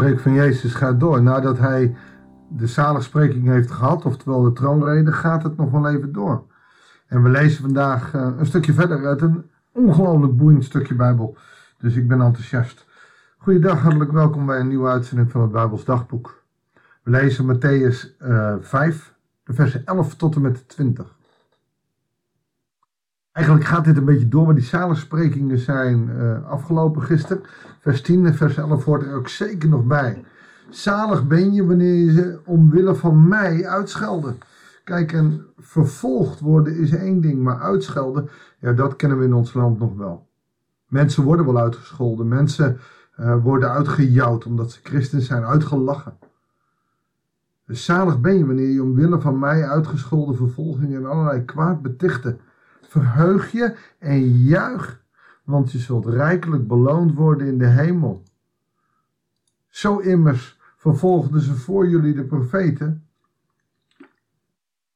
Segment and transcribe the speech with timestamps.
[0.00, 1.22] preek van Jezus gaat door.
[1.22, 1.94] Nadat hij
[2.48, 6.44] de zaligspreking heeft gehad, oftewel de troonrede, gaat het nog wel even door.
[7.06, 11.36] En we lezen vandaag eh, een stukje verder uit een ongelooflijk boeiend stukje Bijbel.
[11.78, 12.86] Dus ik ben enthousiast.
[13.38, 16.42] Goeiedag, hartelijk welkom bij een nieuwe uitzending van het Bijbels Dagboek.
[17.02, 19.14] We lezen Matthäus uh, 5,
[19.44, 21.16] de versen 11 tot en met 20.
[23.32, 27.42] Eigenlijk gaat dit een beetje door, maar die zaligsprekingen zijn uh, afgelopen gisteren.
[27.78, 30.24] Vers 10 en vers 11 hoort er ook zeker nog bij.
[30.70, 34.38] Zalig ben je wanneer je ze omwille van mij uitschelden.
[34.84, 39.54] Kijk, en vervolgd worden is één ding, maar uitschelden, ja, dat kennen we in ons
[39.54, 40.28] land nog wel.
[40.88, 42.78] Mensen worden wel uitgescholden, mensen
[43.20, 46.18] uh, worden uitgejouwd omdat ze christen zijn, uitgelachen.
[47.66, 52.40] Dus zalig ben je wanneer je omwille van mij uitgescholden vervolgingen en allerlei kwaad betichten.
[52.90, 55.02] Verheug je en juich,
[55.44, 58.22] want je zult rijkelijk beloond worden in de hemel.
[59.68, 63.06] Zo immers vervolgden ze voor jullie de profeten.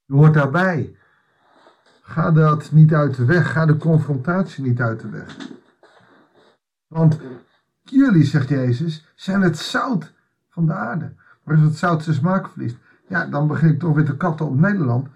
[0.04, 0.96] Je hoort daarbij.
[2.02, 3.52] Ga dat niet uit de weg.
[3.52, 5.36] Ga de confrontatie niet uit de weg.
[6.86, 7.20] Want
[7.82, 10.12] jullie, zegt Jezus, zijn het zout
[10.50, 11.14] van de aarde.
[11.42, 12.76] Maar als het zout zijn smaak verliest,
[13.08, 15.08] ja, dan begin ik toch weer te katten op Nederland.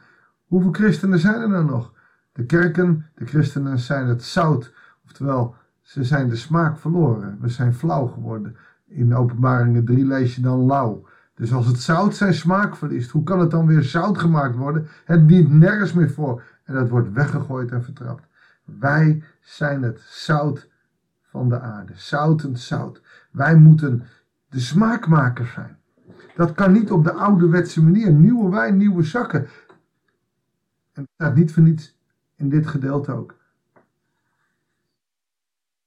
[0.46, 1.96] Hoeveel christenen zijn er nou nog?
[2.39, 4.72] De kerken, de christenen zijn het zout.
[5.05, 7.39] Oftewel, ze zijn de smaak verloren.
[7.41, 8.56] We zijn flauw geworden.
[8.86, 11.09] In openbaringen 3 lees je dan lauw.
[11.34, 14.86] Dus als het zout zijn smaak verliest, hoe kan het dan weer zout gemaakt worden?
[15.05, 16.42] Het dient nergens meer voor.
[16.64, 18.27] En dat wordt weggegooid en vertrapt.
[18.64, 20.69] Wij zijn het zout
[21.22, 21.92] van de aarde.
[21.94, 23.03] Zoutend zout.
[23.31, 24.03] Wij moeten
[24.48, 25.78] de smaakmakers zijn.
[26.36, 28.12] Dat kan niet op de ouderwetse manier.
[28.12, 29.41] Nieuwe wijn, nieuwe zakken.
[30.92, 31.97] En dat staat niet voor niets
[32.39, 33.36] in dit gedeelte ook.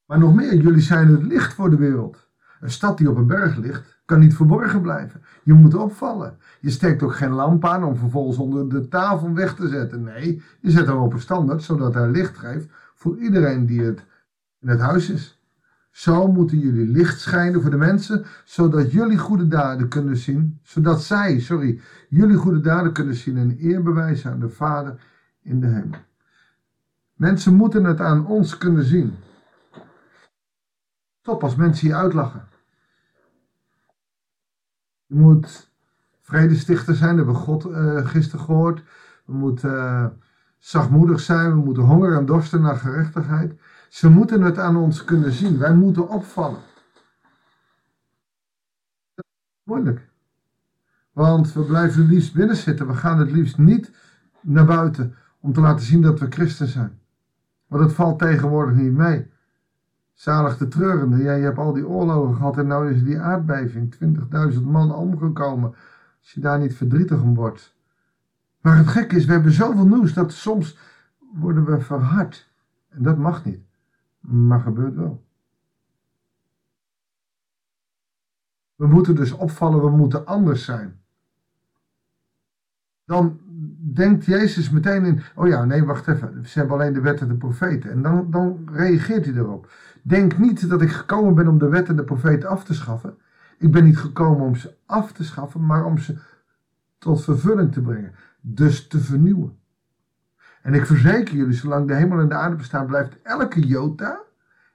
[0.06, 2.30] Maar nog meer, jullie zijn het licht voor de wereld.
[2.60, 5.22] Een stad die op een berg ligt, kan niet verborgen blijven.
[5.44, 6.38] Je moet opvallen.
[6.60, 10.04] Je steekt ook geen lamp aan om vervolgens onder de tafel weg te zetten.
[10.04, 14.06] Nee, je zet hem op een standaard, zodat hij licht geeft voor iedereen die het
[14.60, 15.42] in het huis is.
[15.92, 21.04] Zo moeten jullie licht schijnen voor de mensen, zodat jullie goede daden kunnen zien, zodat
[21.04, 21.80] zij, sorry,
[22.10, 25.00] jullie goede daden kunnen zien en eer bewijzen aan de Vader
[25.42, 26.00] in de hemel.
[27.21, 29.17] Mensen moeten het aan ons kunnen zien.
[31.21, 32.48] Top als mensen je uitlachen.
[35.05, 35.71] Je moet
[36.21, 38.83] vredestichter zijn, dat hebben we God uh, gisteren gehoord.
[39.26, 40.05] We moeten uh,
[40.58, 43.61] zachtmoedig zijn, we moeten honger en dorsten naar gerechtigheid.
[43.89, 45.58] Ze moeten het aan ons kunnen zien.
[45.58, 46.61] Wij moeten opvallen.
[49.14, 50.10] Dat is moeilijk.
[51.11, 52.87] Want we blijven het liefst binnen zitten.
[52.87, 53.92] We gaan het liefst niet
[54.42, 57.01] naar buiten om te laten zien dat we christen zijn.
[57.71, 59.32] Want het valt tegenwoordig niet mee.
[60.14, 61.17] Zalig de treurende.
[61.17, 63.95] Ja, je hebt al die oorlogen gehad en nu is die aardbeving.
[64.54, 65.76] 20.000 man omgekomen.
[66.20, 67.76] Als je daar niet verdrietig om wordt.
[68.61, 70.77] Maar het gekke is, we hebben zoveel nieuws dat soms
[71.33, 72.52] worden we verhard.
[72.89, 73.61] En dat mag niet.
[74.20, 75.23] Maar gebeurt wel.
[78.76, 81.02] We moeten dus opvallen, we moeten anders zijn.
[83.05, 83.39] Dan
[83.83, 87.27] denkt Jezus meteen in, oh ja, nee, wacht even, ze hebben alleen de wet en
[87.27, 87.92] de profeten.
[87.92, 89.71] En dan, dan reageert hij erop.
[90.02, 93.17] Denk niet dat ik gekomen ben om de wet en de profeten af te schaffen.
[93.58, 96.17] Ik ben niet gekomen om ze af te schaffen, maar om ze
[96.97, 98.15] tot vervulling te brengen.
[98.42, 99.58] Dus te vernieuwen.
[100.61, 104.21] En ik verzeker jullie, zolang de hemel en de aarde bestaan, blijft elke jota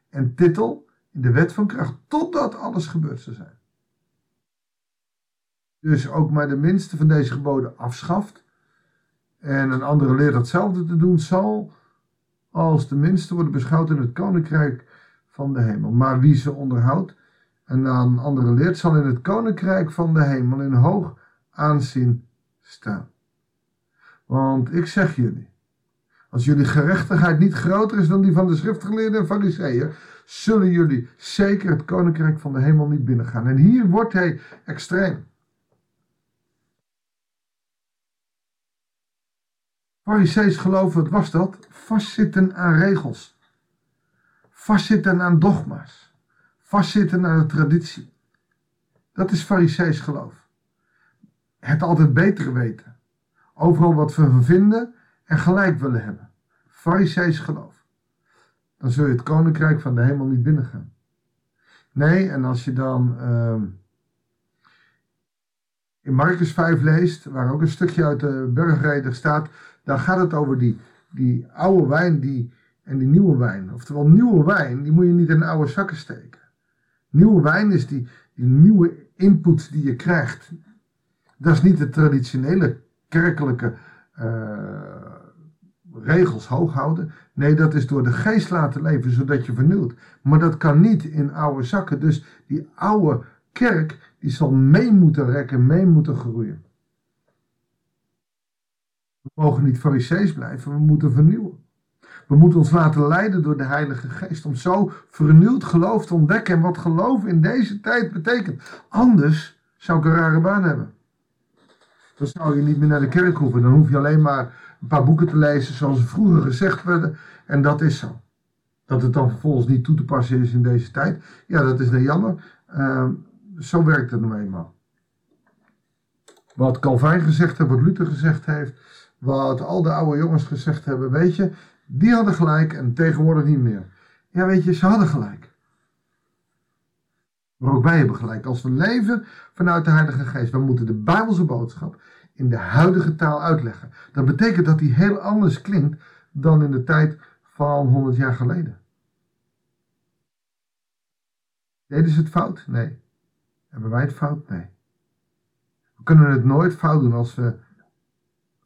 [0.09, 3.59] en titel in de wet van kracht, totdat alles gebeurd zou zijn.
[5.81, 8.45] Dus ook maar de minste van deze geboden afschaft,
[9.47, 11.73] en een andere leert hetzelfde te doen, zal
[12.51, 14.85] als de minste worden beschouwd in het koninkrijk
[15.27, 15.91] van de hemel.
[15.91, 17.15] Maar wie ze onderhoudt
[17.65, 21.19] en aan een andere leert, zal in het koninkrijk van de hemel in hoog
[21.51, 22.27] aanzien
[22.61, 23.09] staan.
[24.25, 25.49] Want ik zeg jullie,
[26.31, 29.91] als jullie gerechtigheid niet groter is dan die van de schriftgeleerden en fariseeën,
[30.25, 33.47] zullen jullie zeker het koninkrijk van de hemel niet binnengaan.
[33.47, 35.27] En hier wordt hij extreem.
[40.07, 41.67] Farisees geloven, wat was dat?
[41.71, 43.39] Vastzitten aan regels.
[44.51, 46.15] Vastzitten aan dogma's.
[46.59, 48.13] Vastzitten aan de traditie.
[49.13, 50.49] Dat is Farisees geloof.
[51.59, 52.97] Het altijd beter weten.
[53.55, 54.95] Overal wat we vinden
[55.25, 56.31] en gelijk willen hebben.
[56.67, 57.85] Farisees geloof.
[58.79, 60.93] Dan zul je het koninkrijk van de hemel niet binnengaan.
[61.93, 63.63] Nee, en als je dan uh,
[66.01, 69.49] in Marcus 5 leest, waar ook een stukje uit de bergreder staat,
[69.87, 70.79] dan gaat het over die,
[71.11, 72.53] die oude wijn die,
[72.83, 73.73] en die nieuwe wijn.
[73.73, 76.41] Oftewel, nieuwe wijn, die moet je niet in oude zakken steken.
[77.11, 80.53] Nieuwe wijn is die, die nieuwe input die je krijgt,
[81.37, 83.75] dat is niet de traditionele kerkelijke
[84.21, 84.25] uh,
[85.93, 87.11] regels hoog houden.
[87.33, 89.95] Nee, dat is door de geest laten leven, zodat je vernieuwt.
[90.23, 92.01] Maar dat kan niet in oude zakken.
[92.01, 93.23] Dus die oude
[93.53, 96.65] kerk, die zal mee moeten rekken, mee moeten groeien.
[99.35, 101.65] We mogen niet farisees blijven, we moeten vernieuwen.
[102.27, 106.55] We moeten ons laten leiden door de Heilige Geest om zo vernieuwd geloof te ontdekken
[106.55, 108.63] en wat geloof in deze tijd betekent.
[108.89, 110.95] Anders zou ik een rare baan hebben.
[112.17, 113.63] Dan zou je niet meer naar de kerk hoeven.
[113.63, 117.17] Dan hoef je alleen maar een paar boeken te lezen zoals vroeger gezegd werden.
[117.47, 118.21] En dat is zo.
[118.85, 121.25] Dat het dan vervolgens niet toe te passen is in deze tijd.
[121.47, 122.61] Ja, dat is dan jammer.
[122.77, 123.09] Uh,
[123.59, 124.75] zo werkt het nou eenmaal.
[126.55, 128.81] Wat Calvijn gezegd heeft, wat Luther gezegd heeft,
[129.19, 131.53] wat al de oude jongens gezegd hebben, weet je,
[131.87, 133.87] die hadden gelijk en tegenwoordig niet meer.
[134.29, 135.55] Ja, weet je, ze hadden gelijk.
[137.57, 138.47] Maar ook wij hebben gelijk.
[138.47, 142.01] Als we leven vanuit de Heilige Geest, we moeten de Bijbelse boodschap
[142.33, 143.93] in de huidige taal uitleggen.
[144.13, 148.79] Dat betekent dat die heel anders klinkt dan in de tijd van 100 jaar geleden.
[151.87, 152.65] Deden ze het fout?
[152.67, 152.99] Nee.
[153.69, 154.49] Hebben wij het fout?
[154.49, 154.67] Nee.
[155.97, 157.55] We kunnen het nooit fout doen als we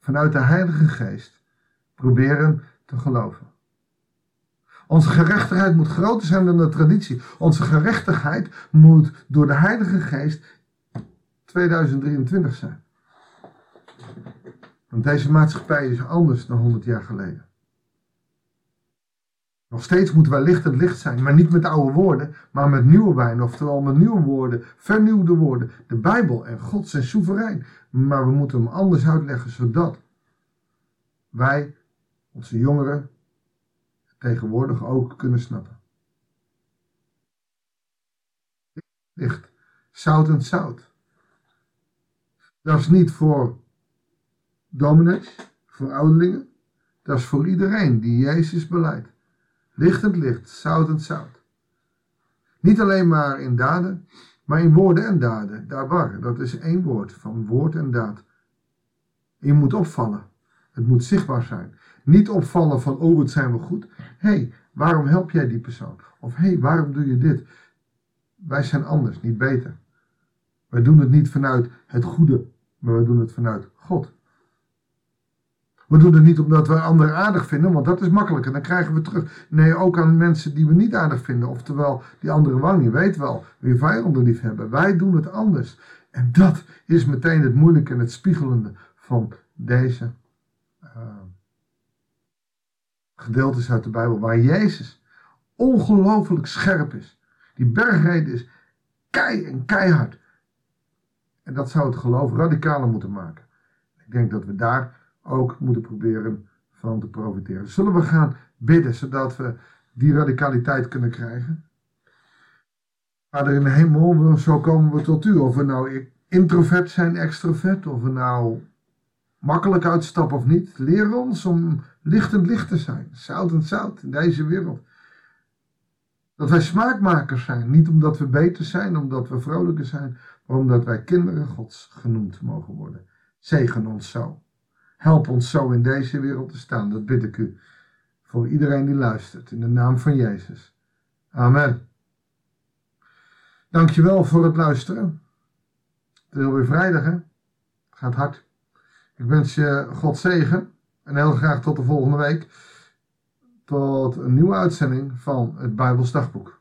[0.00, 1.40] vanuit de Heilige Geest
[1.94, 3.46] proberen te geloven.
[4.86, 7.22] Onze gerechtigheid moet groter zijn dan de traditie.
[7.38, 10.44] Onze gerechtigheid moet door de Heilige Geest
[11.44, 12.82] 2023 zijn.
[14.88, 17.49] Want deze maatschappij is anders dan 100 jaar geleden.
[19.70, 22.84] Nog steeds moeten wij licht en licht zijn, maar niet met oude woorden, maar met
[22.84, 25.70] nieuwe wijn, oftewel met nieuwe woorden, vernieuwde woorden.
[25.86, 29.98] De Bijbel en God zijn soeverein, maar we moeten hem anders uitleggen, zodat
[31.28, 31.76] wij,
[32.32, 33.10] onze jongeren,
[34.18, 35.78] tegenwoordig ook kunnen snappen.
[39.12, 39.50] Licht,
[39.90, 40.90] zout en zout.
[42.62, 43.58] Dat is niet voor
[44.68, 46.48] dominees, voor ouderlingen.
[47.02, 49.09] Dat is voor iedereen die Jezus beleidt.
[49.80, 51.40] Lichtend licht, zoutend zout.
[52.60, 54.08] Niet alleen maar in daden,
[54.44, 55.68] maar in woorden en daden.
[55.68, 58.24] Dabar, dat is één woord van woord en daad.
[59.38, 60.22] je moet opvallen.
[60.70, 61.74] Het moet zichtbaar zijn.
[62.04, 63.86] Niet opvallen van, oh wat zijn we goed.
[63.96, 66.00] Hé, hey, waarom help jij die persoon?
[66.18, 67.44] Of hé, hey, waarom doe je dit?
[68.34, 69.76] Wij zijn anders, niet beter.
[70.68, 72.46] Wij doen het niet vanuit het goede,
[72.78, 74.12] maar we doen het vanuit God.
[75.90, 78.52] We doen het niet omdat we anderen aardig vinden, want dat is makkelijker.
[78.52, 79.46] Dan krijgen we terug.
[79.48, 81.48] Nee, ook aan mensen die we niet aardig vinden.
[81.48, 84.70] Oftewel, die andere wang, je weet wel, wie vijanden lief hebben.
[84.70, 85.78] Wij doen het anders.
[86.10, 90.10] En dat is meteen het moeilijke en het spiegelende van deze
[90.84, 90.90] uh,
[93.16, 94.18] gedeeltes uit de Bijbel.
[94.18, 95.02] Waar Jezus
[95.54, 97.20] ongelooflijk scherp is.
[97.54, 98.48] Die bergreden is
[99.10, 100.18] kei en keihard.
[101.42, 103.44] En dat zou het geloof radicaler moeten maken.
[103.96, 104.99] Ik denk dat we daar
[105.30, 107.68] ook moeten proberen van te profiteren.
[107.68, 109.54] Zullen we gaan bidden zodat we
[109.92, 111.64] die radicaliteit kunnen krijgen?
[113.30, 115.34] Vader in de hemel, zo komen we tot u.
[115.34, 118.62] Of we nou introvert zijn, extrovert, of we nou
[119.38, 120.78] makkelijk uitstappen of niet.
[120.78, 124.80] Leer ons om lichtend licht te zijn, zout en zout in deze wereld.
[126.36, 130.84] Dat wij smaakmakers zijn, niet omdat we beter zijn, omdat we vrolijker zijn, maar omdat
[130.84, 133.06] wij kinderen Gods genoemd mogen worden.
[133.38, 134.42] Zegen ons zo.
[135.00, 136.90] Help ons zo in deze wereld te staan.
[136.90, 137.58] Dat bid ik u.
[138.22, 139.50] Voor iedereen die luistert.
[139.50, 140.76] In de naam van Jezus.
[141.30, 141.88] Amen.
[143.68, 145.22] Dankjewel voor het luisteren.
[146.28, 147.18] Het is alweer vrijdag hè.
[147.90, 148.44] Gaat hard.
[149.16, 150.72] Ik wens je God zegen.
[151.02, 152.48] En heel graag tot de volgende week.
[153.64, 156.59] Tot een nieuwe uitzending van het Bijbels Dagboek.